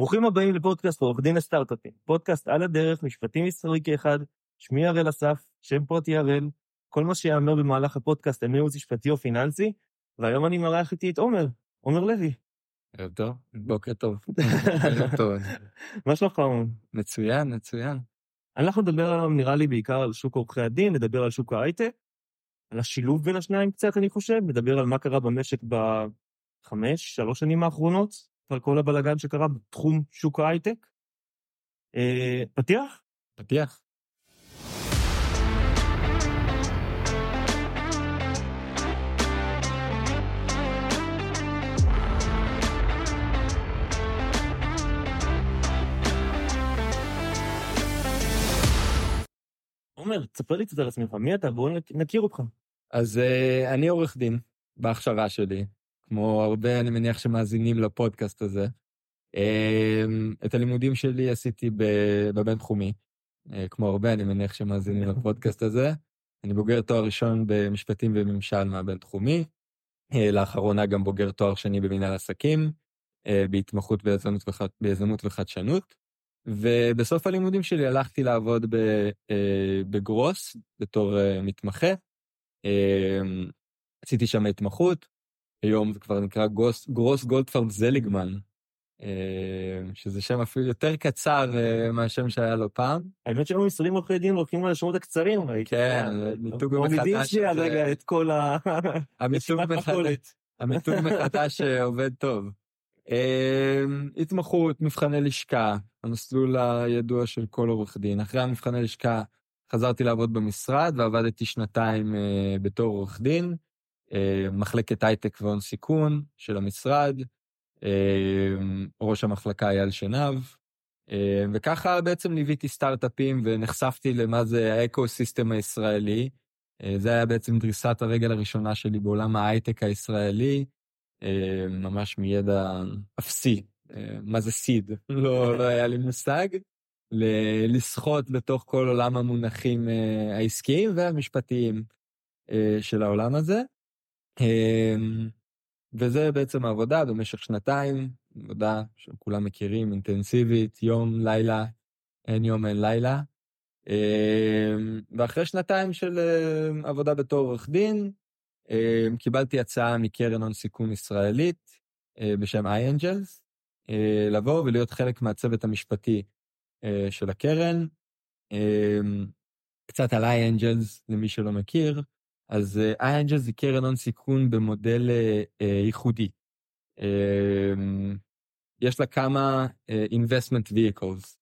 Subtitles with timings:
[0.00, 4.18] ברוכים הבאים לפודקאסט עורך דין הסטארט-אפים, פודקאסט על הדרך, משפטים ישראלי כאחד,
[4.58, 6.50] שמי הראל אסף, שם פרטי הראל,
[6.88, 9.72] כל מה שיאמר במהלך הפודקאסט אינו ייעוץ משפטי או פיננסי,
[10.18, 11.46] והיום אני מארח איתי את עומר,
[11.80, 12.34] עומר לוי.
[12.96, 14.18] ערב טוב, בוקר טוב.
[14.84, 15.32] ערב טוב.
[16.06, 16.64] מה שלומך עומר?
[16.94, 17.98] מצוין, מצוין.
[18.56, 21.92] אנחנו נדבר היום נראה לי בעיקר על שוק עורכי הדין, נדבר על שוק ההייטק,
[22.70, 27.62] על השילוב בין השניים קצת אני חושב, נדבר על מה קרה במשק בחמש, שלוש שנים
[27.62, 30.86] האחרונות, על כל הבלאגן שקרה בתחום שוק ההייטק.
[31.96, 33.02] אה, פתיח?
[33.34, 33.80] פתיח.
[49.94, 51.50] עומר, תספר לי קצת על עצמך, מי אתה?
[51.50, 52.42] בואו נכיר אותך.
[52.90, 54.38] אז uh, אני עורך דין
[54.76, 55.66] בהכשרה שלי,
[56.10, 58.66] כמו הרבה, אני מניח, שמאזינים לפודקאסט הזה.
[59.36, 61.70] Uh, את הלימודים שלי עשיתי
[62.34, 62.92] בבינתחומי,
[63.48, 65.92] uh, כמו הרבה, אני מניח, שמאזינים לפודקאסט הזה.
[66.44, 69.44] אני בוגר תואר ראשון במשפטים וממשל מהבינתחומי,
[70.12, 72.72] uh, לאחרונה גם בוגר תואר שני במנהל עסקים,
[73.28, 74.60] uh, בהתמחות ביזמות, וח...
[74.80, 75.94] ביזמות וחדשנות.
[76.46, 78.66] ובסוף הלימודים שלי הלכתי לעבוד
[79.90, 81.86] בגרוס בתור מתמחה.
[84.04, 85.06] עשיתי שם התמחות,
[85.62, 88.32] היום זה כבר נקרא גרוס, גרוס גולדפרד זליגמן,
[89.94, 91.50] שזה שם אפילו יותר קצר
[91.92, 93.02] מהשם שהיה לו פעם.
[93.26, 95.40] האמת שהיום משרדים עורכי דין הולכים על השמות הקצרים.
[95.64, 96.06] כן,
[96.38, 96.92] מיתוג מחדש.
[96.92, 98.56] מורידים שנייה רגע את כל ה...
[100.60, 102.44] המיתוג מחדש עובד טוב.
[104.16, 108.20] התמחות, מבחני לשכה, המסלול הידוע של כל עורך דין.
[108.20, 109.22] אחרי המבחני לשכה
[109.72, 112.14] חזרתי לעבוד במשרד ועבדתי שנתיים
[112.62, 113.56] בתור עורך דין,
[114.52, 117.16] מחלקת הייטק והון סיכון של המשרד,
[117.76, 117.82] אה,
[119.00, 120.34] ראש המחלקה אייל שנהב,
[121.10, 121.12] אה,
[121.54, 126.30] וככה בעצם ליוויתי סטארט-אפים ונחשפתי למה זה האקו-סיסטם הישראלי.
[126.96, 130.64] זה היה בעצם דריסת הרגל הראשונה שלי בעולם ההייטק הישראלי,
[131.70, 132.82] ממש מידע
[133.18, 133.62] אפסי
[134.22, 136.48] מה זה seed, לא, לא היה לי מושג,
[137.68, 141.82] לסחוט בתוך כל עולם המונחים אה, העסקיים והמשפטיים
[142.50, 143.62] אה, של העולם הזה.
[144.40, 145.28] אמ,
[145.92, 148.10] וזה בעצם העבודה במשך שנתיים,
[148.44, 151.64] עבודה שכולם מכירים, אינטנסיבית, יום, לילה,
[152.28, 153.20] אין יום, אין לילה.
[153.88, 158.12] אמ, ואחרי שנתיים של אה, עבודה בתור עורך דין,
[158.70, 161.80] אמ, קיבלתי הצעה מקרן הון סיכון ישראלית
[162.38, 163.42] בשם איי-אנג'לס,
[163.90, 166.22] אה, לבוא ולהיות חלק מהצוות המשפטי
[166.84, 167.86] אה, של הקרן.
[168.52, 168.98] אה,
[169.86, 172.02] קצת על איי-אנג'לס, למי שלא מכיר,
[172.50, 175.10] אז איי-אנג'לס היא קרן הון סיכון במודל
[175.84, 176.28] ייחודי.
[178.80, 181.36] יש לה כמה investment vehicles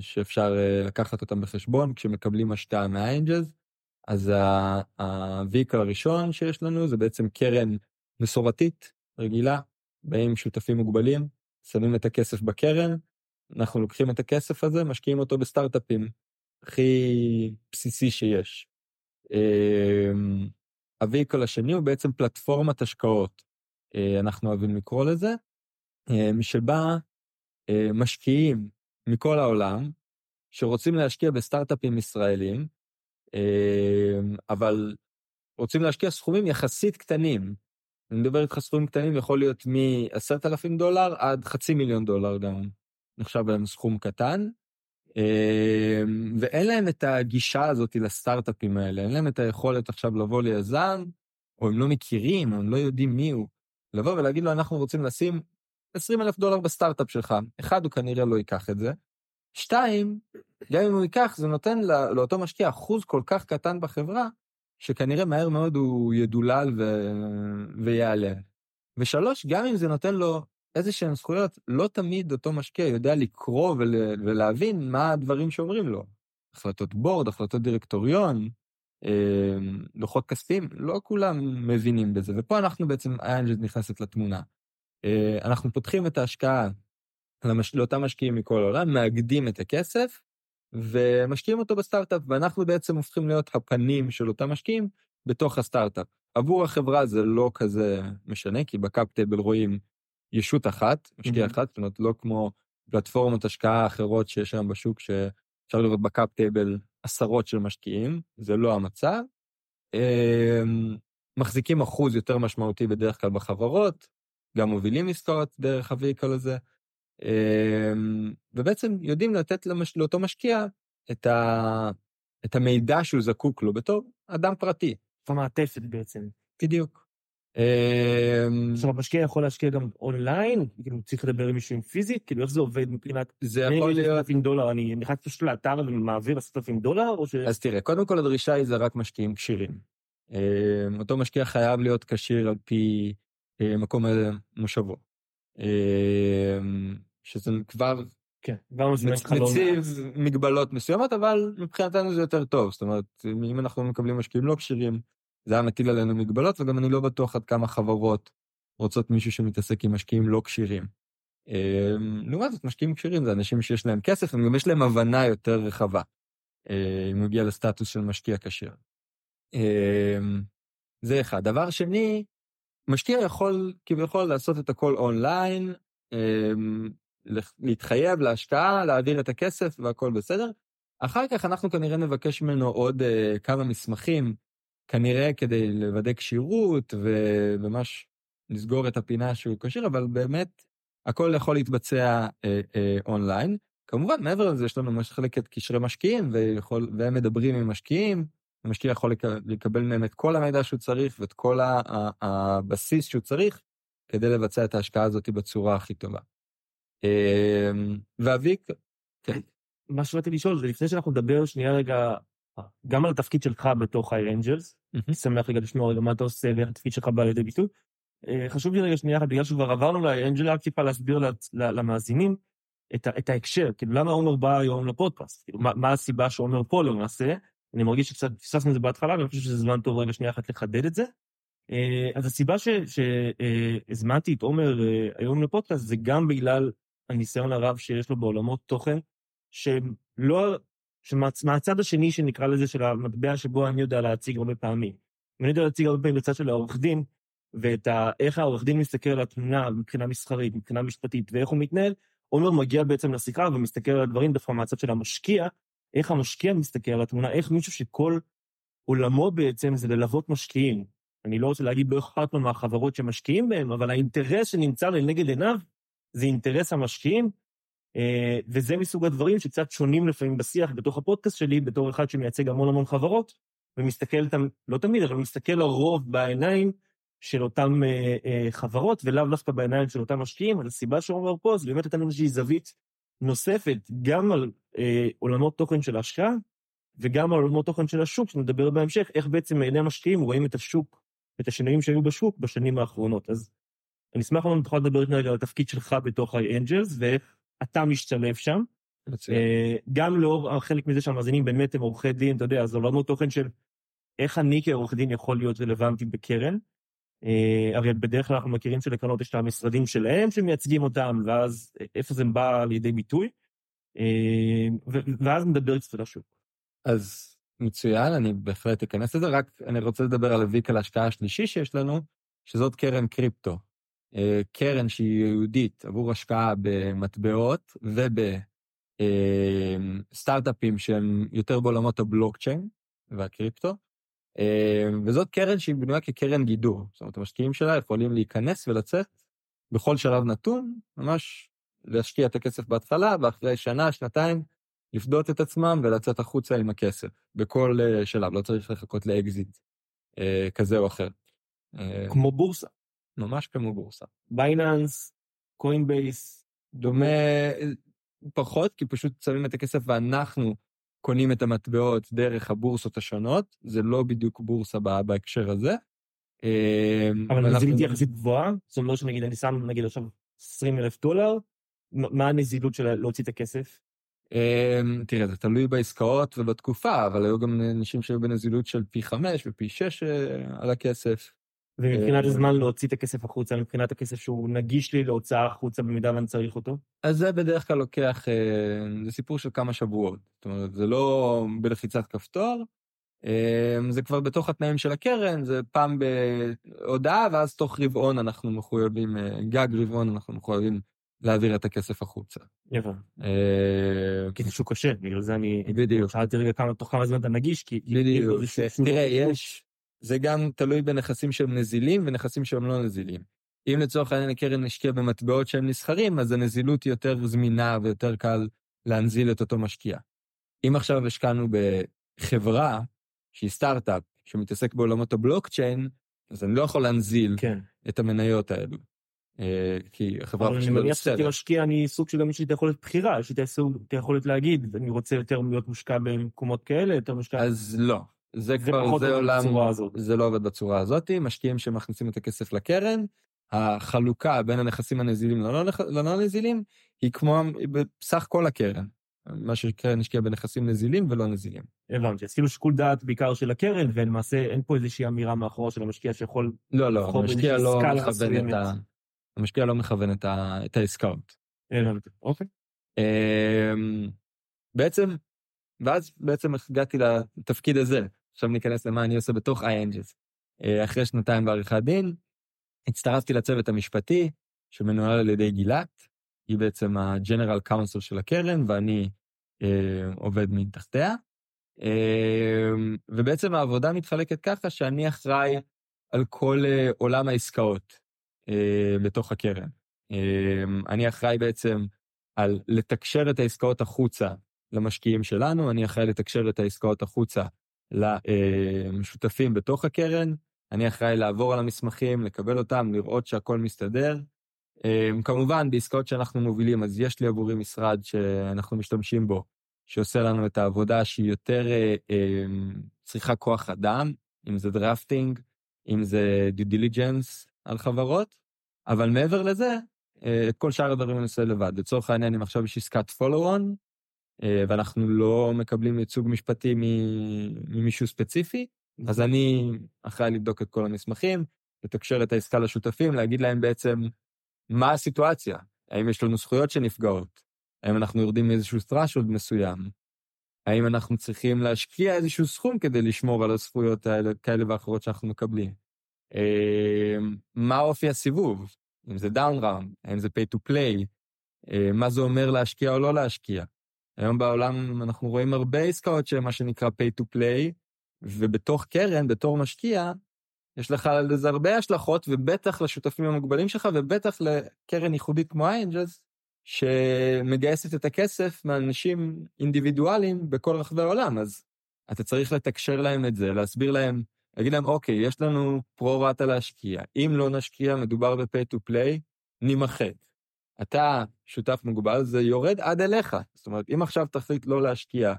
[0.00, 0.54] שאפשר
[0.86, 3.52] לקחת אותם בחשבון כשמקבלים השקעה מהאנג'לס.
[4.08, 7.76] אז ה-vehicle הראשון שיש לנו זה בעצם קרן
[8.20, 9.60] מסורתית, רגילה,
[10.04, 11.28] באים שותפים מוגבלים,
[11.62, 12.96] שמים את הכסף בקרן,
[13.56, 16.08] אנחנו לוקחים את הכסף הזה, משקיעים אותו בסטארט-אפים
[16.62, 18.71] הכי בסיסי שיש.
[19.32, 20.48] אמ,
[21.02, 23.42] הוויקול השני הוא בעצם פלטפורמת השקעות,
[23.94, 25.34] אה, אנחנו אוהבים לקרוא לזה,
[26.10, 26.96] אמ, שבה
[27.70, 28.68] אה, משקיעים
[29.08, 29.90] מכל העולם,
[30.50, 32.66] שרוצים להשקיע בסטארט-אפים ישראלים,
[34.50, 34.94] אבל
[35.58, 37.54] רוצים להשקיע סכומים יחסית קטנים,
[38.12, 42.62] אני מדבר איתך סכומים קטנים, יכול להיות מ-10,000 דולר עד חצי מיליון דולר גם,
[43.18, 44.48] נחשב להם סכום קטן.
[45.16, 51.04] אמ, ואין להם את הגישה הזאת לסטארט-אפים האלה, אין להם את היכולת עכשיו לבוא ליזם,
[51.60, 53.48] או הם לא מכירים, או הם לא יודעים מי הוא,
[53.94, 55.40] לבוא ולהגיד לו, אנחנו רוצים לשים
[55.94, 57.34] 20 אלף דולר בסטארט-אפ שלך.
[57.60, 58.92] אחד, הוא כנראה לא ייקח את זה.
[59.52, 60.18] שתיים,
[60.72, 61.78] גם אם הוא ייקח, זה נותן
[62.14, 64.28] לאותו משקיע אחוז כל כך קטן בחברה,
[64.78, 67.12] שכנראה מהר מאוד הוא ידולל ו...
[67.84, 68.36] ויעלם.
[68.96, 70.42] ושלוש, גם אם זה נותן לו
[70.74, 73.94] איזה שהן זכויות, לא תמיד אותו משקיע יודע לקרוא ול...
[74.24, 76.04] ולהבין מה הדברים שאומרים לו.
[76.54, 78.48] החלטות בורד, החלטות דירקטוריון,
[79.04, 79.58] אה,
[79.96, 82.32] דוחות כספיים, לא כולם מבינים בזה.
[82.36, 84.40] ופה אנחנו בעצם, איינג'ד נכנסת לתמונה.
[85.04, 86.68] אה, אנחנו פותחים את ההשקעה
[87.44, 87.74] למש...
[87.74, 90.20] לאותם משקיעים מכל העולם, מאגדים את הכסף,
[90.72, 94.88] ומשקיעים אותו בסטארט-אפ, ואנחנו בעצם הופכים להיות הפנים של אותם משקיעים
[95.26, 96.06] בתוך הסטארט-אפ.
[96.34, 99.78] עבור החברה זה לא כזה משנה, כי ב cap table רואים
[100.32, 101.50] ישות אחת, משקיע mm-hmm.
[101.50, 102.50] אחת, זאת אומרת, לא כמו
[102.90, 108.56] פלטפורמות השקעה אחרות שיש היום בשוק, שאפשר לראות ב cap table עשרות של משקיעים, זה
[108.56, 109.22] לא המצב.
[109.94, 110.96] אמ,
[111.38, 114.08] מחזיקים אחוז יותר משמעותי בדרך כלל בחברות,
[114.58, 116.56] גם מובילים עסקאות דרך הוויקל הזה.
[117.22, 119.96] אמ, ובעצם יודעים לתת למש...
[119.96, 120.66] לאותו משקיע
[121.10, 121.90] את, ה...
[122.44, 124.94] את המידע שהוא זקוק לו בתור אדם פרטי.
[125.28, 126.28] המעטפת בעצם.
[126.62, 127.01] בדיוק.
[127.56, 132.42] אמ, עכשיו המשקיע יכול להשקיע גם אונליין, כאילו צריך לדבר עם מישהו עם פיזית, כאילו
[132.42, 133.32] איך זה עובד מבחינת...
[133.40, 134.30] זה יכול להיות...
[134.30, 137.34] דולר, אני נכנס פשוט לאתר ומעביר עשרת אלפים דולר, או ש...
[137.34, 139.70] אז תראה, קודם כל הדרישה היא זה רק משקיעים כשירים.
[140.30, 140.38] אמ,
[140.98, 143.14] אותו משקיע חייב להיות כשיר על פי
[143.60, 144.04] אה, מקום
[144.56, 144.96] מושבו.
[145.58, 148.02] אמ, שזה כבר
[148.42, 148.56] כן,
[149.30, 149.84] מציב
[150.16, 152.72] מגבלות מסוימות, אבל מבחינתנו זה יותר טוב.
[152.72, 155.00] זאת אומרת, אם אנחנו מקבלים משקיעים לא כשירים,
[155.44, 158.30] זה היה מטיל עלינו מגבלות, וגם אני לא בטוח עד כמה חברות
[158.78, 160.86] רוצות מישהו שמתעסק עם משקיעים לא כשירים.
[161.48, 165.60] אמ, לעומת זאת, משקיעים כשירים זה אנשים שיש להם כסף, וגם יש להם הבנה יותר
[165.60, 166.02] רחבה,
[166.70, 168.72] אה, אם מגיע לסטטוס של משקיע כשיר.
[169.54, 170.42] אמ,
[171.02, 171.44] זה אחד.
[171.44, 172.24] דבר שני,
[172.88, 175.74] משקיע יכול כביכול לעשות את הכל אונליין,
[176.12, 176.88] אמ,
[177.58, 180.50] להתחייב להשקעה, להעביר את הכסף והכל בסדר.
[180.98, 184.34] אחר כך אנחנו כנראה נבקש ממנו עוד uh, כמה מסמכים,
[184.92, 188.06] כנראה כדי לוודא כשירות וממש
[188.50, 190.62] לסגור את הפינה שהוא כשיר, אבל באמת
[191.06, 193.56] הכל יכול להתבצע uh, uh, אונליין.
[193.86, 198.24] כמובן, מעבר לזה יש לנו מחלקת קשרי משקיעים, ויכול, והם מדברים עם משקיעים,
[198.64, 199.14] המשקיע יכול
[199.46, 201.58] לקבל מהם את כל המידע שהוא צריך ואת כל
[202.22, 203.62] הבסיס שהוא צריך
[204.08, 206.20] כדי לבצע את ההשקעה הזאת בצורה הכי טובה.
[207.04, 208.60] אמ, ואביק,
[209.22, 209.40] כן.
[209.88, 212.14] מה שבאתי לשאול זה לפני שאנחנו נדבר שנייה רגע
[212.86, 216.68] גם על התפקיד שלך בתוך ה-Angels, אני שמח רגע לשמוע רגע מה אתה עושה ואיך
[216.68, 217.66] התפקיד שלך בא לידי ביטוי.
[218.28, 221.20] אה, חשוב לי רגע שנייה אחת, בגלל שכבר עברנו ל-Angel, רק טיפה להסביר
[221.52, 222.36] למאזינים
[222.94, 226.84] את, את ההקשר, כאילו למה עומר בא היום לפודקאסט, כאילו מה, מה הסיבה שעומר פה
[226.84, 227.34] למעשה,
[227.74, 230.50] אני מרגיש שקצת פספסנו את זה בהתחלה, ואני חושב שזה זמן טוב רגע שנייה אחת
[230.50, 231.04] לחדד את זה.
[231.70, 236.72] אה, אז הסיבה שהזמנתי את עומר אה, היום לפודקאסט זה גם בגלל
[237.10, 238.98] הניסיון הרב שיש לו בעולמות תוכן,
[239.50, 240.56] שהם לא,
[241.02, 244.92] שמהצד השני שנקרא לזה של המטבע שבו אני יודע להציג הרבה פעמים.
[245.40, 247.04] ואני יודע להציג הרבה פעמים בצד של העורך דין,
[247.54, 251.94] ואת ה, איך העורך דין מסתכל על התמונה מבחינה מסחרית, מבחינה משפטית, ואיך הוא מתנהל,
[252.28, 255.46] עומר מגיע בעצם לשיחה ומסתכל על הדברים דווקא מהצד של המשקיע,
[255.94, 258.18] איך המשקיע מסתכל על התמונה, איך מישהו שכל
[258.84, 260.84] עולמו בעצם זה ללוות משקיעים.
[261.24, 265.56] אני לא רוצה להגיד לא אכפת לו מהחברות שמשקיעים בהם, אבל האינטרס שנמצא לנגד עיניו
[266.12, 267.30] זה אינטרס המשקיעים,
[268.48, 272.84] וזה מסוג הדברים שקצת שונים לפעמים בשיח בתוך הפודקאסט שלי, בתור אחד שמייצג המון המון
[272.84, 273.32] חברות,
[273.76, 274.16] ומסתכל,
[274.68, 276.72] לא תמיד, אבל מסתכל לרוב בעיניים
[277.20, 281.34] של אותן אה, אה, חברות, ולאו דווקא בעיניים של אותם משקיעים, אז הסיבה שהוא אומר
[281.42, 282.72] פה, זה באמת נתן איזושהי זווית
[283.20, 284.50] נוספת, גם על
[285.18, 286.32] עולמות תוכן של ההשקעה,
[286.98, 291.02] וגם על עולמות תוכן של השוק, שנדבר בהמשך, איך בעצם מעיני המשקיעים רואים את השוק,
[291.40, 293.30] את השינויים שהיו בשוק בשנים האחרונות.
[293.30, 293.50] אז
[294.14, 298.62] אני אשמח אם תוכל לדבר רגע על התפקיד שלך בתוך ה-Angels, ואיך אתה משתלב שם.
[299.30, 303.30] אה, גם לאור חלק מזה שהמאזינים באמת הם עורכי דין, אתה יודע, זה עולמות תוכן
[303.30, 303.48] של
[304.18, 306.58] איך אני כעורך דין יכול להיות רלוונטי בקרן.
[307.24, 312.14] אה, הרי בדרך כלל אנחנו מכירים שלקרנות יש את המשרדים שלהם שמייצגים אותם, ואז איפה
[312.14, 313.28] זה בא לידי ביטוי.
[313.98, 314.68] אה,
[315.20, 316.26] ואז נדבר קצת על השוק.
[316.84, 321.46] אז מצוין, אני בהחלט אכנס לזה, רק אני רוצה לדבר על הוויק על ההשקעה השלישי
[321.46, 322.00] שיש לנו,
[322.44, 323.58] שזאת קרן קריפטו.
[324.16, 327.72] אה, קרן שהיא יהודית עבור השקעה במטבעות
[329.00, 332.68] ובסטארט-אפים שהם יותר בעולמות הבלוקצ'יין
[333.10, 333.76] והקריפטו,
[334.38, 336.86] אה, וזאת קרן שהיא בנויה כקרן גידור.
[336.92, 339.06] זאת אומרת, המשקיעים שלה יכולים להיכנס ולצאת
[339.72, 341.50] בכל שלב נתון, ממש
[341.84, 344.42] להשקיע את הכסף בהתחלה, ואחרי שנה, שנתיים,
[344.92, 349.58] לפדות את עצמם ולצאת החוצה עם הכסף, בכל אה, שלב, לא צריך לחכות לאקזיט
[350.54, 351.08] כזה או אחר.
[352.10, 352.66] כמו בורסה.
[353.16, 354.04] ממש כמו בורסה.
[354.30, 355.12] Binance,
[355.56, 356.46] Coinbase.
[356.74, 357.06] דומה
[358.34, 360.56] פחות, כי פשוט שמים את הכסף ואנחנו
[361.00, 365.74] קונים את המטבעות דרך הבורסות השונות, זה לא בדיוק בורסה בהקשר הזה.
[366.42, 370.02] אמ, אבל נזילית יחסית גבוהה, זאת אומרת שנגיד אני שם נגיד עכשיו
[370.40, 371.36] 20 אלף דולר,
[371.92, 373.78] מה הנזילות של להוציא את הכסף?
[374.32, 379.46] אמ, תראה, זה תלוי בעסקאות ובתקופה, אבל היו גם אנשים שהיו בנזילות של פי 5
[379.46, 381.32] ופי 6 אה, על הכסף.
[381.78, 386.26] ומבחינת הזמן להוציא את הכסף החוצה, מבחינת הכסף שהוא נגיש לי להוצאה החוצה במידה ואני
[386.26, 386.78] צריך אותו?
[387.02, 390.18] אז זה בדרך כלל לוקח, אה, זה סיפור של כמה שבועות.
[390.34, 392.64] זאת אומרת, זה לא בלחיצת כפתור,
[393.24, 399.16] אה, זה כבר בתוך התנאים של הקרן, זה פעם בהודעה, ואז תוך רבעון אנחנו מחויבים,
[399.16, 400.80] אה, גג רבעון אנחנו מחויבים
[401.20, 402.40] להעביר את הכסף החוצה.
[402.72, 402.92] יפה.
[404.34, 405.64] כי זה שוק קשה, בגלל זה אני...
[405.74, 406.10] בדיוק.
[406.10, 407.80] שאלתי רגע כמה, תוך כמה זמן אתה נגיש, כי...
[407.80, 408.40] בדיוק.
[408.84, 409.64] תראה, יש...
[410.02, 413.20] זה גם תלוי בנכסים שהם נזילים ונכסים שהם לא נזילים.
[413.66, 418.48] אם לצורך העניין הקרן השקיע במטבעות שהם נסחרים, אז הנזילות יותר זמינה ויותר קל
[418.86, 419.98] להנזיל את אותו משקיע.
[420.66, 422.80] אם עכשיו השקענו בחברה
[423.32, 425.88] שהיא סטארט-אפ, שמתעסק בעולמות הבלוקצ'יין,
[426.30, 427.58] אז אני לא יכול להנזיל כן.
[427.88, 428.78] את המניות האלו.
[429.40, 430.70] אה, כי החברה לא בסדר.
[430.70, 433.44] אני מניח שכמשקיע אני סוג של גם יש לי את היכולת בחירה, יש לי
[433.86, 437.38] את היכולת להגיד, אני רוצה יותר להיות מושקע במקומות כאלה, יותר מושקע...
[437.38, 438.00] אז לא.
[438.36, 439.44] זה כבר, זה עולם,
[439.94, 443.04] זה לא עובד בצורה הזאת, משקיעים שמכניסים את הכסף לקרן,
[443.52, 446.62] החלוקה בין הנכסים הנזילים ללא לא נזילים,
[447.02, 448.86] היא כמו בסך כל הקרן.
[449.26, 451.62] מה שקרן השקיע בנכסים נזילים ולא נזילים.
[451.90, 455.82] הבנתי, אז כאילו שיקול דעת בעיקר של הקרן, ולמעשה אין פה איזושהי אמירה מאחורה של
[455.82, 456.52] המשקיע שיכול...
[456.72, 458.72] לא, לא, המשקיע לא מכוון את ה...
[459.36, 460.60] המשקיע לא מכוון את, ה...
[460.64, 461.36] את העסקאות.
[461.70, 462.46] הבנתי, אוקיי.
[462.98, 464.10] אמ,
[464.74, 465.16] בעצם,
[465.80, 468.06] ואז בעצם הגעתי לתפקיד הזה.
[468.32, 470.14] עכשיו ניכנס למה אני עושה בתוך iEngines.
[470.64, 472.14] אה, אחרי שנתיים בעריכת דין,
[472.88, 474.30] הצטרפתי לצוות המשפטי,
[474.70, 476.02] שמנוהל על ידי גילת,
[476.48, 479.10] היא בעצם ה-General Counsel של הקרן, ואני
[479.62, 481.14] אה, עובד מתחתיה.
[481.82, 482.70] אה,
[483.08, 485.56] ובעצם העבודה מתחלקת ככה שאני אחראי
[486.10, 487.98] על כל אה, עולם העסקאות
[488.48, 489.68] אה, בתוך הקרן.
[490.12, 491.86] אה, אני אחראי בעצם
[492.36, 494.34] על לתקשר את העסקאות החוצה
[494.72, 497.42] למשקיעים שלנו, אני אחראי לתקשר את העסקאות החוצה
[497.92, 500.34] למשותפים בתוך הקרן,
[500.72, 504.20] אני אחראי לעבור על המסמכים, לקבל אותם, לראות שהכל מסתדר.
[505.24, 509.44] כמובן, בעסקאות שאנחנו מובילים, אז יש לי עבורי משרד שאנחנו משתמשים בו,
[509.86, 511.66] שעושה לנו את העבודה שהיא יותר
[513.04, 514.12] צריכה כוח אדם,
[514.48, 515.40] אם זה drafting,
[515.88, 518.34] אם זה due diligence על חברות,
[518.86, 519.78] אבל מעבר לזה,
[520.18, 521.78] את כל שאר הדברים אני עושה לבד.
[521.78, 523.74] לצורך העניין, אם עכשיו יש עסקת follow-on, אה,
[524.42, 526.74] ואנחנו לא מקבלים ייצוג משפטי
[527.68, 528.66] ממישהו ספציפי,
[529.06, 529.70] אז אני
[530.02, 531.44] אחראי לבדוק את כל המסמכים,
[531.84, 534.02] לתקשר את העסקה לשותפים, להגיד להם בעצם
[534.68, 535.58] מה הסיטואציה,
[535.90, 537.42] האם יש לנו זכויות שנפגעות,
[537.82, 539.90] האם אנחנו יורדים מאיזשהו threshold מסוים,
[540.66, 545.74] האם אנחנו צריכים להשקיע איזשהו סכום כדי לשמור על הזכויות האלה, כאלה ואחרות שאנחנו מקבלים.
[546.34, 547.16] אה,
[547.54, 548.76] מה אופי הסיבוב,
[549.10, 551.04] אם זה down round, האם זה pay to play,
[551.72, 553.64] אה, מה זה אומר להשקיע או לא להשקיע.
[554.16, 557.72] היום בעולם אנחנו רואים הרבה עסקאות שהן מה שנקרא pay to play,
[558.22, 560.12] ובתוך קרן, בתור משקיע,
[560.76, 566.20] יש לך לזה הרבה השלכות, ובטח לשותפים המוגבלים שלך, ובטח לקרן ייחודית כמו איינג'ס,
[566.64, 571.38] שמגייסת את הכסף מאנשים אינדיבידואליים בכל רחבי העולם.
[571.38, 571.64] אז
[572.12, 574.22] אתה צריך לתקשר להם את זה, להסביר להם,
[574.56, 579.20] להגיד להם, אוקיי, יש לנו פרו-רטה להשקיע, אם לא נשקיע, מדובר ב-pay to play,
[579.62, 580.12] נימחק.
[580.82, 583.36] אתה שותף מוגבל, זה יורד עד אליך.
[583.54, 585.34] זאת אומרת, אם עכשיו תחליט לא להשקיע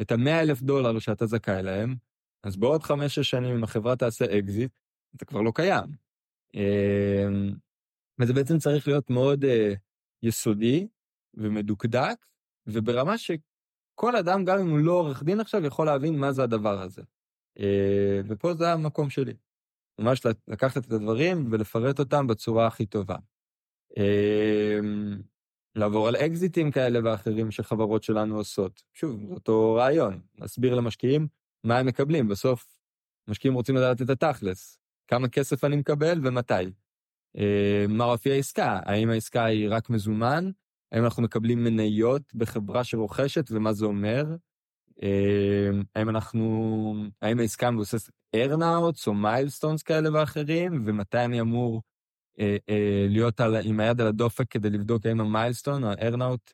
[0.00, 1.96] את ה-100 אלף דולר שאתה זכאי להם,
[2.42, 4.72] אז בעוד חמש-שש שנים, אם החברה תעשה אקזיט,
[5.16, 5.84] אתה כבר לא קיים.
[6.54, 7.54] אמ,
[8.20, 9.48] וזה בעצם צריך להיות מאוד uh,
[10.22, 10.88] יסודי
[11.34, 12.26] ומדוקדק,
[12.66, 16.82] וברמה שכל אדם, גם אם הוא לא עורך דין עכשיו, יכול להבין מה זה הדבר
[16.82, 17.02] הזה.
[17.58, 17.62] Uh,
[18.28, 19.34] ופה זה המקום שלי.
[20.00, 23.16] ממש לקחת את הדברים ולפרט אותם בצורה הכי טובה.
[23.98, 25.18] אמ,
[25.74, 28.82] לעבור על אקזיטים כאלה ואחרים שחברות שלנו עושות.
[28.94, 31.28] שוב, אותו רעיון, להסביר למשקיעים
[31.64, 32.28] מה הם מקבלים.
[32.28, 32.78] בסוף,
[33.28, 36.54] משקיעים רוצים לדעת את התכלס, כמה כסף אני מקבל ומתי.
[37.36, 37.42] אמ,
[37.88, 38.80] מה אופי העסקה?
[38.84, 40.50] האם העסקה היא רק מזומן?
[40.92, 44.24] האם אנחנו מקבלים מניות בחברה שרוכשת ומה זה אומר?
[45.02, 51.82] אמ, האם אנחנו, האם העסקה מבוססת earnouts או milestones כאלה ואחרים, ומתי אני אמור
[53.08, 56.52] להיות על, עם היד על הדופק כדי לבדוק האם ה milestone או ה earnout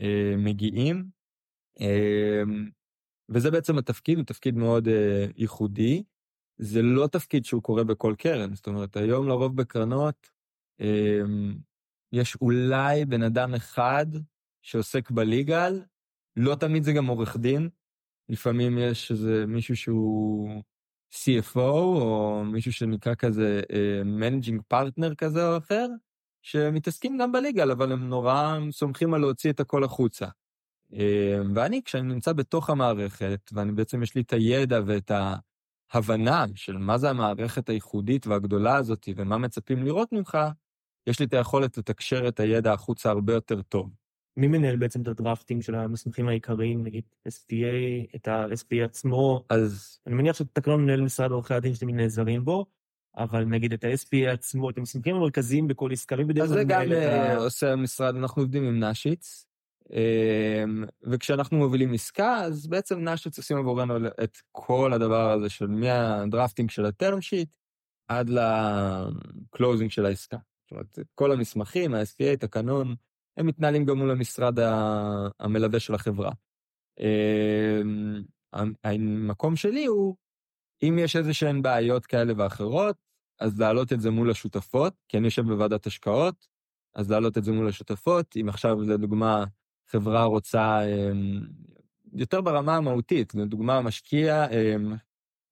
[0.00, 1.10] אה, מגיעים.
[1.80, 2.42] אה,
[3.28, 6.02] וזה בעצם התפקיד, הוא תפקיד מאוד אה, ייחודי.
[6.58, 10.30] זה לא תפקיד שהוא קורה בכל קרן, זאת אומרת, היום לרוב בקרנות
[10.80, 11.20] אה,
[12.12, 14.06] יש אולי בן אדם אחד
[14.62, 15.82] שעוסק ב legal,
[16.36, 17.68] לא תמיד זה גם עורך דין,
[18.28, 20.62] לפעמים יש איזה מישהו שהוא
[21.12, 23.60] CFO, או מישהו שנקרא כזה
[24.04, 25.86] managing uh, partner כזה או אחר,
[26.42, 30.26] שמתעסקים גם בליגל, אבל הם נורא סומכים על להוציא את הכל החוצה.
[30.92, 30.96] Uh,
[31.54, 35.10] ואני, כשאני נמצא בתוך המערכת, ואני בעצם יש לי את הידע ואת
[35.92, 40.38] ההבנה של מה זה המערכת הייחודית והגדולה הזאת, ומה מצפים לראות ממך,
[41.06, 43.90] יש לי את היכולת לתקשר את הידע החוצה הרבה יותר טוב.
[44.36, 49.44] מי מנהל בעצם את הדרפטינג של המסמכים העיקריים, נגיד SPA, את ה-SPA עצמו?
[49.50, 52.66] אז אני מניח שאתה לא מנהל משרד עורכי הדין שאתם נעזרים בו,
[53.16, 56.98] אבל נגיד את ה-SPA עצמו, את המסמכים המרכזיים בכל עסקה, מי בדרך כלל מנהל את
[56.98, 57.12] ה...
[57.12, 59.46] אז זה גם עושה המשרד, אנחנו עובדים עם נאשיץ,
[59.92, 65.87] אמ, וכשאנחנו מובילים עסקה, אז בעצם נאשיץ עושים עבורנו את כל הדבר הזה של מה
[65.87, 67.48] drafting של ה term sheet
[68.08, 70.36] עד ל closing של העסקה.
[70.64, 72.94] זאת אומרת, כל המסמכים, ה-SPA, תקנון,
[73.36, 74.58] הם מתנהלים גם מול המשרד
[75.40, 76.30] המלווה של החברה.
[77.00, 78.22] אמ,
[78.84, 80.16] המקום שלי הוא,
[80.82, 82.96] אם יש איזה שהן בעיות כאלה ואחרות,
[83.40, 86.46] אז להעלות את זה מול השותפות, כי אני יושב בוועדת השקעות,
[86.94, 88.36] אז להעלות את זה מול השותפות.
[88.40, 89.44] אם עכשיו, לדוגמה,
[89.88, 91.40] חברה רוצה, אמ,
[92.12, 94.94] יותר ברמה המהותית, לדוגמה, משקיע, אמ,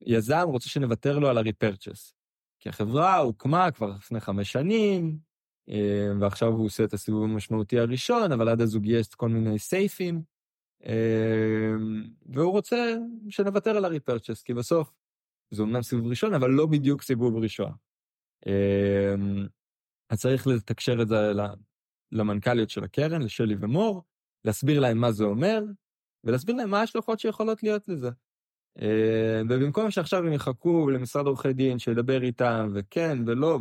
[0.01, 2.13] יזם רוצה שנוותר לו על ה-repurchase.
[2.59, 5.19] כי החברה הוקמה כבר לפני חמש שנים,
[6.21, 10.23] ועכשיו הוא עושה את הסיבוב המשמעותי הראשון, אבל עד אז הוא גייס כל מיני סייפים,
[12.27, 12.95] והוא רוצה
[13.29, 14.93] שנוותר על ה-repurchase, כי בסוף
[15.51, 17.73] זה אומנם סיבוב ראשון, אבל לא בדיוק סיבוב ראשון.
[18.47, 19.47] אמ,
[20.11, 21.33] אז צריך לתקשר את זה
[22.13, 24.03] למנכ"ליות של הקרן, לשלי ומור,
[24.45, 25.63] להסביר להם מה זה אומר,
[26.25, 28.11] ולהסביר להם מה ההשלכות שיכולות להיות לזה.
[28.79, 33.59] אמ, ובמקום שעכשיו הם יחכו למשרד עורכי דין שידבר איתם, וכן ולא,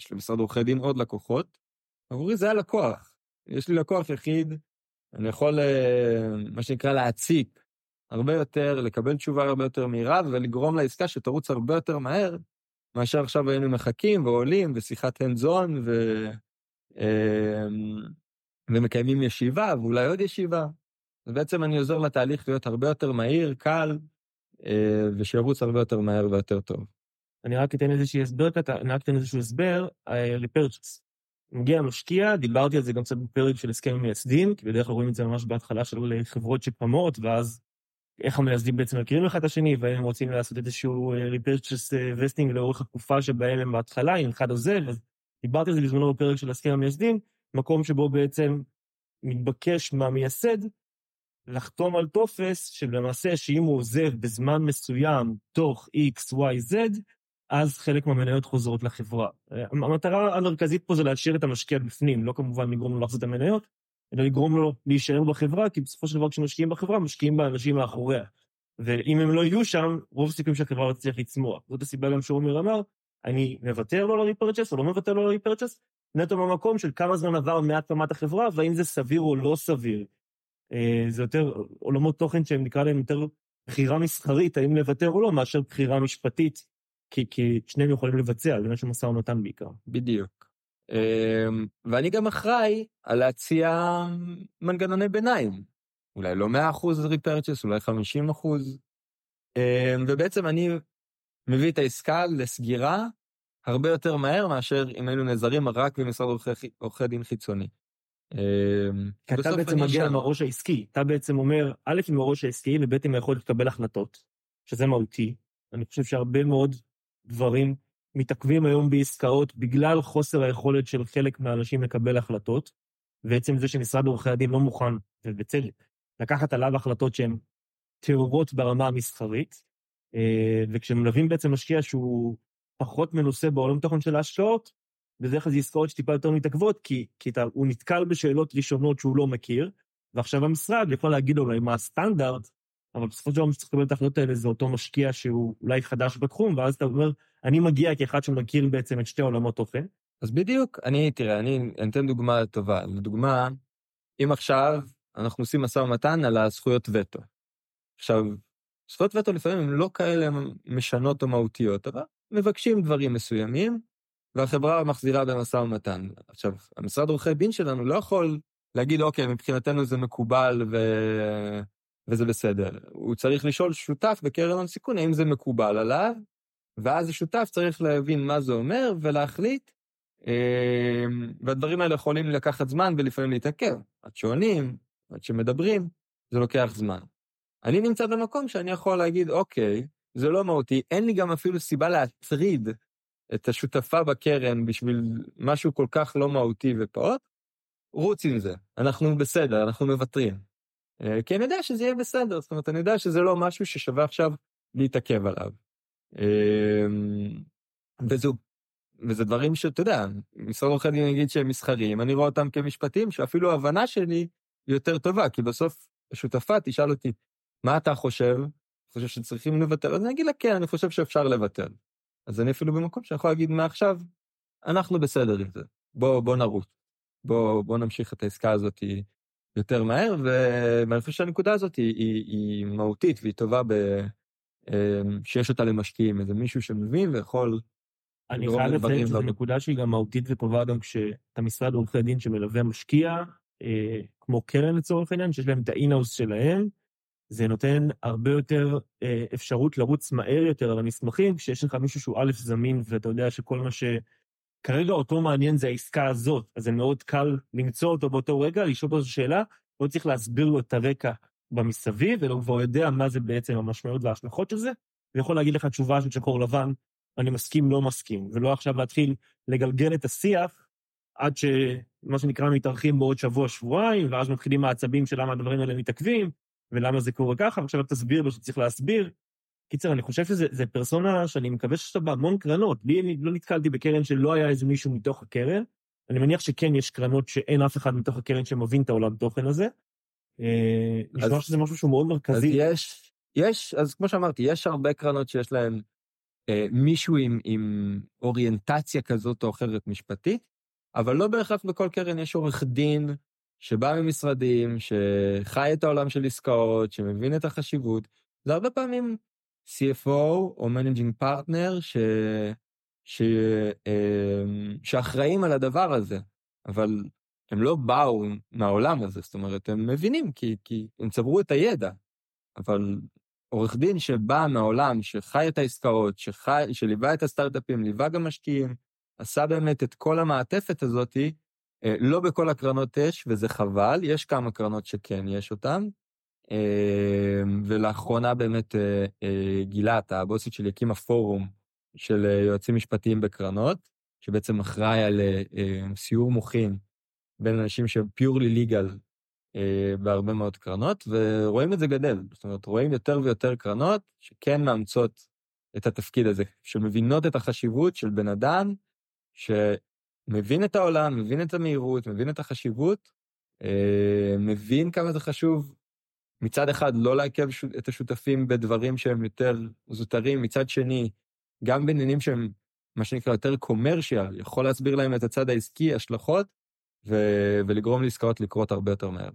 [0.00, 1.58] ויש למשרד עורכי דין עוד לקוחות,
[2.10, 3.14] עבורי זה הלקוח.
[3.46, 4.54] יש לי לקוח יחיד,
[5.14, 7.64] אני יכול, אה, מה שנקרא, להציק
[8.10, 12.36] הרבה יותר, לקבל תשובה הרבה יותר מהירה ולגרום לעסקה שתרוץ הרבה יותר מהר,
[12.94, 16.24] מאשר עכשיו היינו מחכים ועולים ושיחת hands on ו...
[16.96, 18.02] אמ,
[18.70, 20.66] ומקיימים ישיבה ואולי עוד ישיבה.
[21.26, 23.98] ובעצם אני עוזר לתהליך להיות הרבה יותר מהיר, קל,
[24.66, 26.86] אה, ושירוץ הרבה יותר מהר ויותר טוב.
[27.44, 29.88] אני רק אתן איזשהו הסבר, אני רק אתן איזשהו הסבר
[30.38, 31.02] לפרצ'ס.
[31.52, 35.08] מגיע משקיע, דיברתי על זה גם קצת בפרק של הסכם מייסדים, כי בדרך כלל רואים
[35.08, 37.60] את זה ממש בהתחלה של חברות שקמות, ואז
[38.22, 42.80] איך המייסדים בעצם מכירים אחד את השני, והם רוצים לעשות איזשהו אה, repurchase vesting לאורך
[42.80, 45.00] התקופה שבהם הם בהתחלה, אם אחד עוזב, אז
[45.42, 47.18] דיברתי על זה בזמנו בפרק של הסכם המייסדים,
[47.54, 48.62] מקום שבו בעצם
[49.22, 50.58] מתבקש מהמייסד
[51.46, 57.00] לחתום על טופס שלמעשה שאם הוא עוזב בזמן מסוים תוך x, y, z,
[57.50, 59.28] אז חלק מהמניות חוזרות לחברה.
[59.52, 63.22] אה, המטרה המרכזית פה זה להשאיר את המשקיע בפנים, לא כמובן לגרום לו להחזיר את
[63.22, 63.66] המניות,
[64.14, 68.24] אלא לגרום לו להישאר בחברה, כי בסופו של דבר כשמשקיעים בחברה, משקיעים באנשים מאחוריה.
[68.78, 71.62] ואם הם לא יהיו שם, רוב הסיכויים שהחברה לא תצליח לצמוח.
[71.68, 72.80] זאת הסיבה גם שעומר אמר,
[73.24, 75.80] אני מוותר לו על הריפרצ'ס או לא מוותר לו על הריפרצ'ס,
[76.14, 80.04] נטו במקום של כמה זמן עבר מהקמת החברה, והאם זה סביר או לא סביר.
[80.72, 83.26] אה, זה יותר עולמות תוכן שהם נקרא להם יותר
[83.66, 86.66] בחירה מסחרית, האם לוותר או לא, מאשר בחירה משפטית,
[87.10, 89.68] כי, כי שניהם יכולים לבצע, זה עניין של משא ומתן בעיקר.
[89.86, 90.50] בדיוק.
[90.90, 93.98] אמ, ואני גם אחראי על להציע
[94.60, 95.62] מנגנוני ביניים.
[96.16, 98.80] אולי לא 100% ריפרצ'ס, אולי 50%.
[99.56, 100.68] אמ, ובעצם אני
[101.48, 103.06] מביא את העסקה לסגירה
[103.66, 106.28] הרבה יותר מהר מאשר אם היינו נעזרים רק במשרד
[106.78, 107.68] עורכי דין חיצוני.
[108.34, 112.78] אמ, כי אתה בעצם מגיע עם הראש העסקי, אתה בעצם אומר, א', עם הראש העסקי,
[112.80, 114.22] וב', עם היכולת לקבל החלטות,
[114.66, 115.34] שזה מהותי.
[115.72, 116.76] אני חושב שהרבה מאוד
[117.30, 117.74] דברים
[118.14, 122.70] מתעכבים היום בעסקאות בגלל חוסר היכולת של חלק מהאנשים לקבל החלטות,
[123.24, 125.84] ועצם זה שמשרד עורכי הדין לא מוכן, ובצדק,
[126.20, 127.36] לקחת עליו החלטות שהן
[128.00, 129.62] טהורות ברמה המסחרית,
[130.14, 132.36] אה, וכשמלווים בעצם משקיע שהוא
[132.76, 134.72] פחות מנוסה בעולם תוכן של ההשקעות,
[135.20, 139.26] בדרך כלל זה עסקאות שטיפה יותר מתעכבות, כי, כי הוא נתקל בשאלות ראשונות שהוא לא
[139.26, 139.70] מכיר,
[140.14, 142.50] ועכשיו המשרד יכול להגיד לו אולי מה הסטנדרט,
[142.94, 145.82] אבל בסופו של דבר מי שצריך לקבל את ההחלטות האלה זה אותו משקיע שהוא אולי
[145.82, 147.10] חדש בתחום, ואז אתה אומר,
[147.44, 149.84] אני מגיע כאחד שמכיר בעצם את שתי עולמות תוכן.
[150.22, 152.86] אז בדיוק, אני, תראה, אני, אתן דוגמה טובה.
[152.86, 153.48] לדוגמה,
[154.22, 154.80] אם עכשיו
[155.16, 157.18] אנחנו עושים משא ומתן על הזכויות וטו.
[157.98, 158.24] עכשיו,
[158.90, 160.28] זכויות וטו לפעמים הן לא כאלה
[160.66, 163.80] משנות או מהותיות, אבל מבקשים דברים מסוימים,
[164.34, 166.08] והחברה מחזירה במשא ומתן.
[166.28, 168.40] עכשיו, המשרד עורכי דין שלנו לא יכול
[168.74, 170.76] להגיד, אוקיי, מבחינתנו זה מקובל ו...
[172.08, 172.70] וזה בסדר.
[172.88, 176.14] הוא צריך לשאול שותף בקרן הון סיכון האם זה מקובל עליו,
[176.76, 179.70] ואז השותף צריך להבין מה זה אומר ולהחליט,
[180.26, 183.76] אמ, והדברים האלה יכולים לקחת זמן ולפעמים להתעכב.
[184.02, 184.76] עד שעונים,
[185.12, 185.88] עד שמדברים,
[186.30, 187.00] זה לוקח זמן.
[187.64, 191.88] אני נמצא במקום שאני יכול להגיד, אוקיי, זה לא מהותי, אין לי גם אפילו סיבה
[191.88, 192.68] להטריד
[193.34, 195.02] את השותפה בקרן בשביל
[195.36, 197.20] משהו כל כך לא מהותי ופעוט,
[197.92, 200.49] רוץ עם זה, אנחנו בסדר, אנחנו מוותרים.
[201.02, 204.04] אה, כי אני יודע שזה יהיה בסדר, זאת אומרת, אני יודע שזה לא משהו ששווה
[204.04, 204.32] עכשיו
[204.74, 205.50] להתעכב עליו.
[206.18, 207.42] אמ,
[208.10, 208.32] וזו,
[208.98, 213.50] וזה דברים שאתה יודע, משרד עורכי דין יגיד שהם מסחריים, אני רואה אותם כמשפטים שאפילו
[213.50, 214.28] ההבנה שלי
[214.68, 217.12] יותר טובה, כי בסוף השותפה תשאל אותי,
[217.64, 218.36] מה אתה חושב?
[218.92, 219.94] חושב שצריכים לוותר?
[219.94, 221.66] אז אני אגיד לה, כן, אני חושב שאפשר לוותר.
[222.26, 223.98] אז אני אפילו במקום שאני יכול להגיד מעכשיו,
[224.66, 225.60] אנחנו בסדר עם זה,
[225.94, 226.66] בוא, בוא נרוץ.
[227.24, 228.82] בוא, בוא נמשיך את העסקה הזאת
[229.60, 233.72] יותר מהר, ואני חושב שהנקודה הזאת היא, היא, היא מהותית והיא טובה ב...
[234.70, 237.60] אמ, שיש אותה למשקיעים, איזה מישהו שמבין ויכול
[238.30, 242.62] אני חייב לציין שזו נקודה שהיא גם מהותית וטובה גם כשאתה משרד עורכי דין שמלווה
[242.62, 243.16] משקיע,
[243.62, 246.68] אה, כמו קרן לצורך העניין, שיש להם את האינהאוס שלהם,
[247.28, 252.16] זה נותן הרבה יותר אה, אפשרות לרוץ מהר יותר על המסמכים, כשיש לך מישהו שהוא
[252.18, 253.70] א' זמין ואתה יודע שכל מה
[254.60, 258.92] שכרגע אותו מעניין זה העסקה הזאת, אז זה מאוד קל למצוא אותו באותו רגע, לשאול
[258.92, 259.42] אותו שאלה,
[259.80, 261.12] לא צריך להסביר לו את הרקע
[261.50, 264.70] במסביב, אלא כבר יודע מה זה בעצם המשמעויות וההשלכות של זה,
[265.14, 266.72] ויכול להגיד לך תשובה של שחור לבן,
[267.18, 269.14] אני מסכים, לא מסכים, ולא עכשיו להתחיל
[269.48, 270.66] לגלגל את השיח
[271.14, 276.30] עד שמה שנקרא מתארחים בעוד שבוע, שבועיים, ואז מתחילים העצבים של למה הדברים האלה מתעכבים,
[276.72, 279.10] ולמה זה קורה ככה, ועכשיו תסביר לו שצריך להסביר.
[279.70, 282.78] קיצר, אני חושב שזה פרסונה שאני מקווה שיש לה בהמון קרנות.
[282.84, 285.62] לי אני לא נתקלתי בקרן שלא היה איזה מישהו מתוך הקרן.
[286.10, 289.66] אני מניח שכן יש קרנות שאין אף אחד מתוך הקרן שמבין את העולם תוכן הזה.
[290.40, 292.48] אה, נשמע אז- שזה משהו שהוא מאוד אז מרכזי.
[292.54, 295.80] יש, יש, אז כמו שאמרתי, יש הרבה קרנות שיש להן
[296.48, 300.42] אה, מישהו עם, עם אוריינטציה כזאת או אחרת משפטית,
[300.94, 303.10] אבל לא בהכרח בכל קרן יש עורך דין
[303.60, 308.08] שבא ממשרדים, שחי את העולם של עסקאות, שמבין את החשיבות.
[308.44, 309.16] זה הרבה פעמים
[309.66, 310.06] CFO
[310.56, 311.96] או Managing Partner ש,
[313.04, 313.22] ש,
[313.86, 314.44] אה,
[314.82, 316.18] שאחראים על הדבר הזה,
[316.66, 317.04] אבל
[317.50, 321.90] הם לא באו מהעולם הזה, זאת אומרת, הם מבינים כי, כי הם צברו את הידע,
[322.56, 323.00] אבל
[323.48, 328.74] עורך דין שבא מהעולם, שחי את העסקאות, שחי, שליווה את הסטארט-אפים, ליווה גם משקיעים,
[329.18, 331.32] עשה באמת את כל המעטפת הזאתי,
[331.84, 335.88] אה, לא בכל הקרנות יש, וזה חבל, יש כמה קרנות שכן יש אותן.
[336.52, 341.48] אה, ולאחרונה באמת אה, אה, גילת, הבוסית שלי, הקימה פורום
[341.96, 343.78] של אה, יועצים משפטיים בקרנות,
[344.20, 345.20] שבעצם אחראי על
[345.96, 346.76] סיור מוחין
[347.38, 348.88] בין אנשים שהם פיורלי ליגל
[350.00, 352.22] בהרבה מאוד קרנות, ורואים את זה גדל.
[352.34, 355.26] זאת אומרת, רואים יותר ויותר קרנות שכן מאמצות
[355.76, 358.74] את התפקיד הזה, שמבינות את החשיבות של בן אדם
[359.34, 363.12] שמבין את העולם, מבין את המהירות, מבין את החשיבות,
[364.38, 365.74] מבין כמה זה חשוב
[366.42, 367.48] מצד אחד לא לעכב
[367.78, 371.10] את השותפים בדברים שהם יותר זוטרים, מצד שני,
[371.64, 372.48] גם בעניינים שהם
[372.96, 376.46] מה שנקרא יותר קומרשיאל, יכול להסביר להם את הצד העסקי, השלכות,
[377.06, 379.30] ו- ולגרום לעסקאות לקרות הרבה יותר מהר.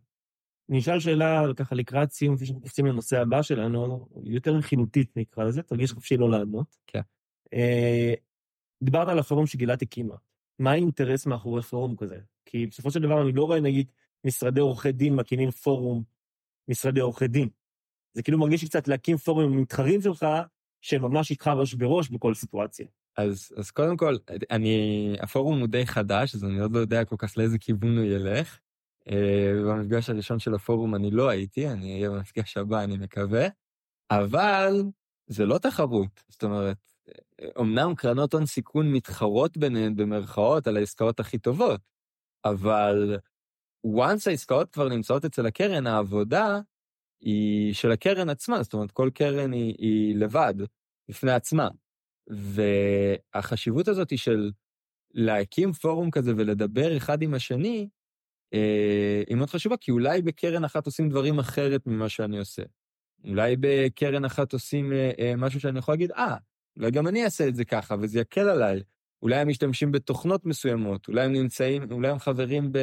[0.70, 5.44] אני אשאל שאלה ככה לקראת סיום, לפני שאנחנו נכנסים לנושא הבא שלנו, יותר רכילותית נקרא
[5.44, 6.76] לזה, תרגיש חופשי לא לענות.
[6.88, 7.02] כן.
[7.54, 8.14] אה,
[8.84, 10.16] דיברת על הפורום שגילת הקימה.
[10.60, 12.18] מה האינטרס מאחורי פורום כזה?
[12.46, 13.92] כי בסופו של דבר אני לא רואה נגיד
[14.26, 16.04] משרדי עורכי דין מקימים פורום
[16.68, 17.50] משרדי עורכי דין.
[18.14, 20.26] זה כאילו מרגיש לי קצת להקים פורום עם מתחרים שלך,
[20.82, 22.88] שממש איתך ראש בראש בכל סיטואציה.
[23.18, 24.16] אז, אז קודם כל,
[24.52, 28.06] אני, הפורום הוא די חדש, אז אני עוד לא יודע כל כך לאיזה כיוון הוא
[28.06, 28.60] ילך.
[29.10, 33.48] אה, במפגש הראשון של הפורום אני לא הייתי, אני אהיה במפגש הבא, אני מקווה.
[34.12, 34.84] אבל
[35.28, 36.78] זה לא תחרות, זאת אומרת,
[37.60, 41.82] אמנם קרנות הון סיכון מתחרות ביניהן במרכאות על העסקאות הכי טובות,
[42.46, 43.18] אבל
[43.86, 46.60] once העסקאות כבר נמצאות אצל הקרן, העבודה
[47.22, 50.54] היא של הקרן עצמה, זאת אומרת, כל קרן היא, היא לבד,
[51.10, 51.68] בפני עצמה.
[52.28, 54.52] והחשיבות הזאת היא של
[55.14, 57.90] להקים פורום כזה ולדבר אחד עם השני,
[58.54, 62.64] אה, היא מאוד חשובה, כי אולי בקרן אחת עושים דברים אחרת ממה שאני עושה.
[63.28, 66.38] אולי בקרן אחת עושים אה, אה, משהו שאני יכול להגיד, אה,
[66.78, 68.82] אולי גם אני אעשה את זה ככה, וזה יקל עליי.
[69.22, 72.80] אולי הם משתמשים בתוכנות מסוימות, אולי הם נמצאים, אולי הם חברים ב,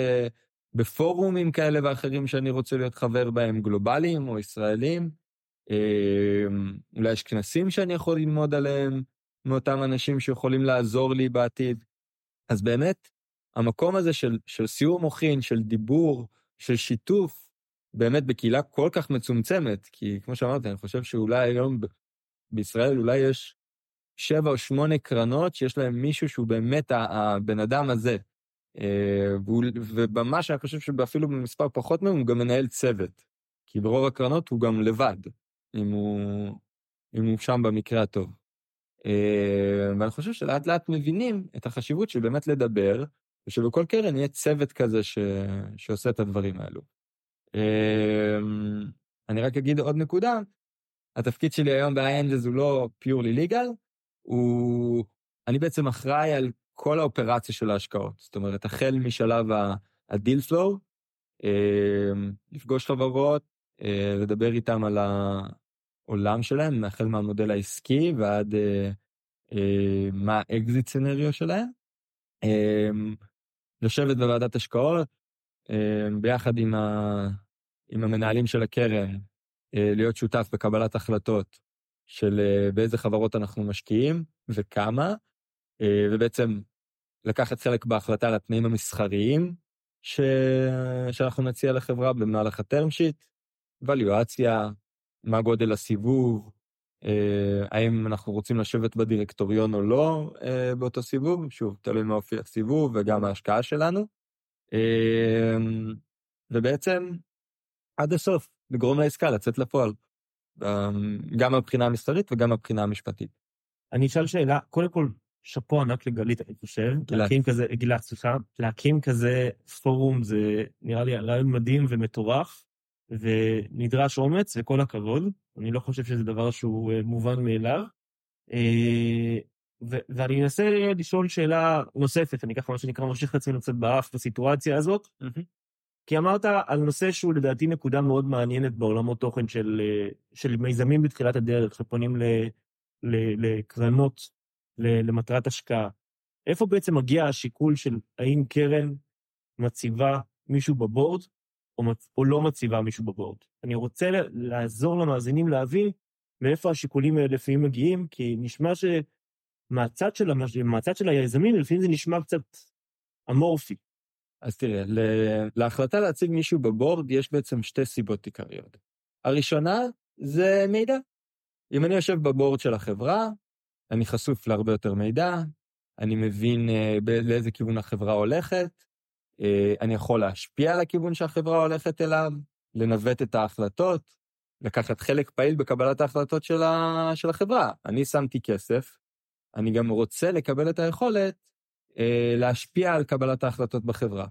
[0.75, 5.11] בפורומים כאלה ואחרים שאני רוצה להיות חבר בהם, גלובליים או ישראלים.
[5.71, 6.45] אה,
[6.97, 9.03] אולי יש כנסים שאני יכול ללמוד עליהם
[9.45, 11.85] מאותם אנשים שיכולים לעזור לי בעתיד.
[12.49, 13.09] אז באמת,
[13.57, 17.49] המקום הזה של, של סיור מוחין, של דיבור, של שיתוף,
[17.95, 21.81] באמת בקהילה כל כך מצומצמת, כי כמו שאמרתי, אני חושב שאולי היום
[22.51, 23.57] בישראל אולי יש
[24.17, 28.17] שבע או שמונה קרנות שיש להם מישהו שהוא באמת הבן אדם הזה.
[28.81, 33.25] אה, והוא- וממש אני חושב שאפילו במספר פחות מהם הוא גם מנהל צוות.
[33.67, 35.17] כי ברוב הקרנות הוא גם לבד,
[35.75, 36.21] אם הוא,
[37.15, 38.31] אם הוא שם במקרה הטוב.
[39.07, 43.05] אה, ואני חושב שלאט לאט מבינים את החשיבות של באמת לדבר,
[43.47, 45.19] ושבכל קרן יהיה צוות כזה ש...
[45.77, 46.81] שעושה את הדברים האלו.
[47.55, 48.39] אה,
[49.29, 50.39] אני רק אגיד עוד נקודה,
[51.17, 53.67] התפקיד שלי היום ב-iAngels הוא לא פיורלי ליגל,
[54.23, 55.05] הוא...
[55.49, 58.15] אני בעצם אחראי על כל האופרציה של ההשקעות.
[58.19, 59.47] זאת אומרת, החל משלב
[60.09, 60.79] ה deal flow,
[62.53, 63.43] לפגוש חברות,
[63.83, 68.91] אה, לדבר איתם על העולם שלהם, החל מהמודל העסקי ועד אה,
[69.53, 71.69] אה, מה ה exit scenario שלהם.
[72.45, 72.91] אה,
[73.83, 75.09] לשבת בוועדת השקעות,
[75.71, 77.29] אה, ביחד עם, ה,
[77.89, 79.19] עם המנהלים של הקרן,
[79.75, 81.59] להיות שותף בקבלת החלטות
[82.07, 82.41] של
[82.75, 85.15] באיזה חברות אנחנו משקיעים וכמה,
[86.13, 86.61] ובעצם
[87.25, 89.55] לקחת חלק בהחלטה על התנאים המסחריים
[90.03, 90.21] ש...
[91.11, 93.25] שאנחנו נציע לחברה במהלך הטרם שיט,
[93.83, 94.71] ואליואציה,
[95.25, 96.51] מה גודל הסיבוב,
[97.05, 102.39] אה, האם אנחנו רוצים לשבת בדירקטוריון או לא אה, באותו סיבוב, שוב, תלוי מה אופי
[102.39, 104.07] הסיבוב וגם ההשקעה שלנו.
[104.73, 105.57] אה,
[106.51, 107.11] ובעצם
[107.97, 109.93] עד הסוף לגרום לעסקה לצאת לפועל,
[111.37, 113.31] גם מבחינה המסחרית וגם מבחינה המשפטית.
[113.93, 115.09] אני אשאל שאלה, קודם כל,
[115.43, 116.93] שאפו ענק לגלית, אני חושב.
[117.05, 117.11] גלת.
[117.11, 118.37] להקים כזה, גלעד, סליחה.
[118.59, 119.51] להקים כזה
[119.83, 122.65] פורום זה נראה לי רעיון מדהים ומטורף,
[123.11, 125.23] ונדרש אומץ וכל הכבוד.
[125.59, 127.85] אני לא חושב שזה דבר שהוא אה, מובן מאליו.
[128.53, 129.39] אה,
[130.09, 134.77] ואני אנסה לשאול שאלה נוספת, אני ככה מה שנקרא מושך את עצמי לצאת באף בסיטואציה
[134.77, 135.09] הזאת.
[136.07, 141.03] כי אמרת על נושא שהוא לדעתי נקודה מאוד מעניינת בעולמות תוכן של, אה, של מיזמים
[141.03, 142.17] בתחילת הדרך, שפונים
[143.39, 144.31] לקרנות
[144.79, 145.89] למטרת השקעה.
[146.47, 148.95] איפה בעצם מגיע השיקול של האם קרן
[149.59, 151.23] מציבה מישהו בבורד
[151.79, 152.09] או, מצ...
[152.17, 153.39] או לא מציבה מישהו בבורד?
[153.65, 155.91] אני רוצה לעזור למאזינים להבין
[156.41, 160.59] מאיפה השיקולים האלה לפעמים מגיעים, כי נשמע שמהצד של, המש...
[160.95, 162.43] של היזמים לפעמים זה נשמע קצת
[163.31, 163.77] אמורפי.
[164.43, 164.85] אז תראה,
[165.57, 168.77] להחלטה להציג מישהו בבורד יש בעצם שתי סיבות עיקריות.
[169.25, 169.79] הראשונה
[170.17, 170.97] זה מידע.
[171.73, 173.29] אם אני יושב בבורד של החברה,
[173.93, 175.37] אני חשוף להרבה יותר מידע,
[175.99, 178.85] אני מבין uh, לאיזה כיוון החברה הולכת,
[179.41, 179.45] uh,
[179.81, 182.33] אני יכול להשפיע על הכיוון שהחברה הולכת אליו,
[182.75, 184.03] לנווט את ההחלטות,
[184.61, 187.11] לקחת חלק פעיל בקבלת ההחלטות של, ה...
[187.15, 187.73] של החברה.
[187.87, 188.97] אני שמתי כסף,
[189.57, 191.35] אני גם רוצה לקבל את היכולת
[191.91, 191.97] uh,
[192.37, 194.27] להשפיע על קבלת ההחלטות בחברה.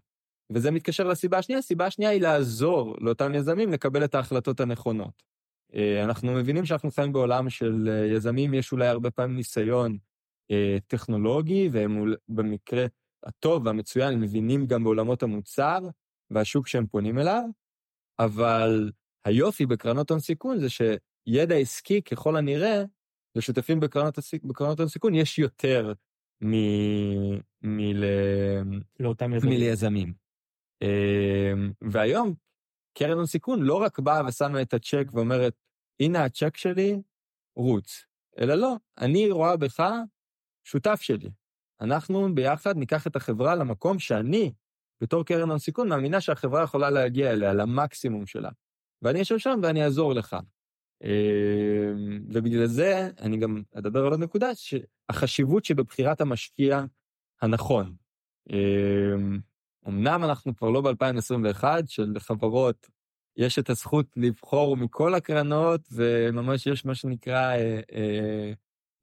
[0.53, 5.30] וזה מתקשר לסיבה השנייה, הסיבה השנייה היא לעזור לאותם יזמים לקבל את ההחלטות הנכונות.
[5.75, 9.97] אה, אנחנו מבינים שאנחנו חיים בעולם של אה, יזמים, יש אולי הרבה פעמים ניסיון
[10.51, 12.85] אה, טכנולוגי, והם במקרה
[13.23, 15.79] הטוב והמצוין, הם מבינים גם בעולמות המוצר
[16.31, 17.43] והשוק שהם פונים אליו,
[18.19, 18.91] אבל
[19.25, 22.83] היופי בקרנות הון סיכון זה שידע עסקי ככל הנראה,
[23.35, 25.93] לשותפים בקרנות, בקרנות הון סיכון יש יותר
[26.43, 26.53] מ...
[27.61, 27.79] מ...
[29.33, 29.53] יזמים.
[29.53, 30.13] מליזמים.
[31.81, 32.33] והיום
[32.93, 35.53] קרן הון סיכון לא רק באה ושמה את הצ'ק ואומרת,
[35.99, 37.01] הנה הצ'ק שלי,
[37.55, 38.05] רוץ.
[38.39, 39.83] אלא לא, אני רואה בך
[40.63, 41.29] שותף שלי.
[41.81, 44.51] אנחנו ביחד ניקח את החברה למקום שאני,
[45.01, 48.49] בתור קרן הון סיכון, מאמינה שהחברה יכולה להגיע אליה, למקסימום שלה.
[49.01, 50.35] ואני אשב שם ואני אעזור לך.
[51.03, 56.83] אמ, ובגלל זה אני גם אדבר על עוד נקודה, שהחשיבות שבבחירת המשקיע
[57.41, 57.95] הנכון.
[59.87, 62.87] אמ, אמנם אנחנו כבר לא ב-2021 של חברות,
[63.37, 68.51] יש את הזכות לבחור מכל הקרנות, וממש יש מה שנקרא אה, אה,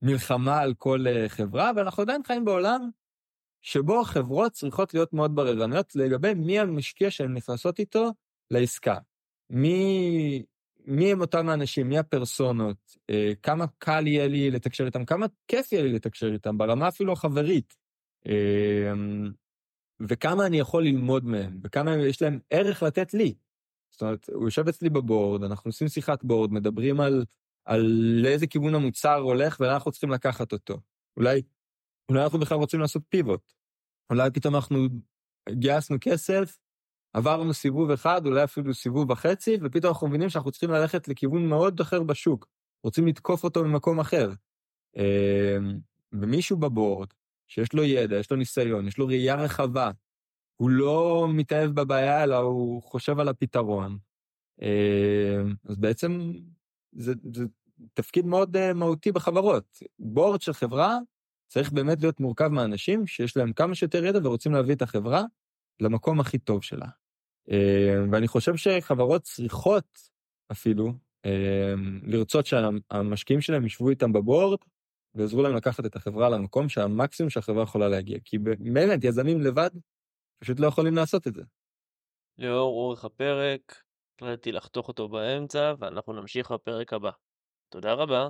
[0.03, 2.91] מלחמה על כל אה, חברה, ואנחנו עדיין חיים בעולם
[3.63, 8.11] שבו חברות צריכות להיות מאוד בררניות לגבי מי המשקיע שהן נכנסות איתו
[8.51, 8.99] לעסקה.
[9.51, 10.43] מי,
[10.85, 12.77] מי הם אותם האנשים, מי הפרסונות,
[13.11, 17.13] אה, כמה קל יהיה לי לתקשר איתם, כמה כיף יהיה לי לתקשר איתם, ברמה אפילו
[17.13, 17.75] החברית.
[18.27, 18.93] אה,
[20.03, 23.35] וכמה אני יכול ללמוד מהם, וכמה יש להם ערך לתת לי.
[23.91, 27.25] זאת אומרת, הוא יושב אצלי בבורד, אנחנו עושים שיחת בורד, מדברים על,
[27.65, 27.81] על
[28.23, 30.81] לאיזה כיוון המוצר הולך ולאן אנחנו צריכים לקחת אותו.
[31.17, 31.43] אולי,
[32.09, 33.53] אולי אנחנו בכלל רוצים לעשות פיבוט.
[34.11, 34.79] אולי פתאום אנחנו
[35.51, 36.59] גייסנו כסף,
[37.13, 41.81] עברנו סיבוב אחד, אולי אפילו סיבוב וחצי, ופתאום אנחנו מבינים שאנחנו צריכים ללכת לכיוון מאוד
[41.81, 42.47] אחר בשוק.
[42.85, 44.31] רוצים לתקוף אותו ממקום אחר.
[44.97, 45.79] אמ,
[46.13, 47.09] ומישהו בבורד,
[47.49, 49.91] שיש לו ידע, יש לו ניסיון, יש לו ראייה רחבה,
[50.57, 53.99] הוא לא מתאהב בבעיה, אלא הוא חושב על הפתרון.
[54.63, 56.33] אמ, אז בעצם
[56.93, 57.45] זה, זה
[57.95, 59.79] תפקיד מאוד אה, מהותי בחברות.
[59.99, 60.99] בורד של חברה
[61.49, 65.23] צריך באמת להיות מורכב מאנשים שיש להם כמה שיותר ידע ורוצים להביא את החברה
[65.81, 66.87] למקום הכי טוב שלה.
[67.49, 69.99] אמ, ואני חושב שחברות צריכות
[70.53, 70.93] אפילו
[72.03, 74.59] לרצות שהמשקיעים שלהם ישבו איתם בבורד
[75.15, 78.19] ויעזרו להם לקחת את החברה למקום שהמקסימום שהחברה יכולה להגיע.
[78.25, 79.71] כי באמת, יזמים לבד
[80.39, 81.43] פשוט לא יכולים לעשות את זה.
[82.39, 83.83] לאור אורך הפרק,
[84.17, 87.11] החלטתי לחתוך אותו באמצע, ואנחנו נמשיך בפרק הבא.
[87.69, 88.29] תודה רבה.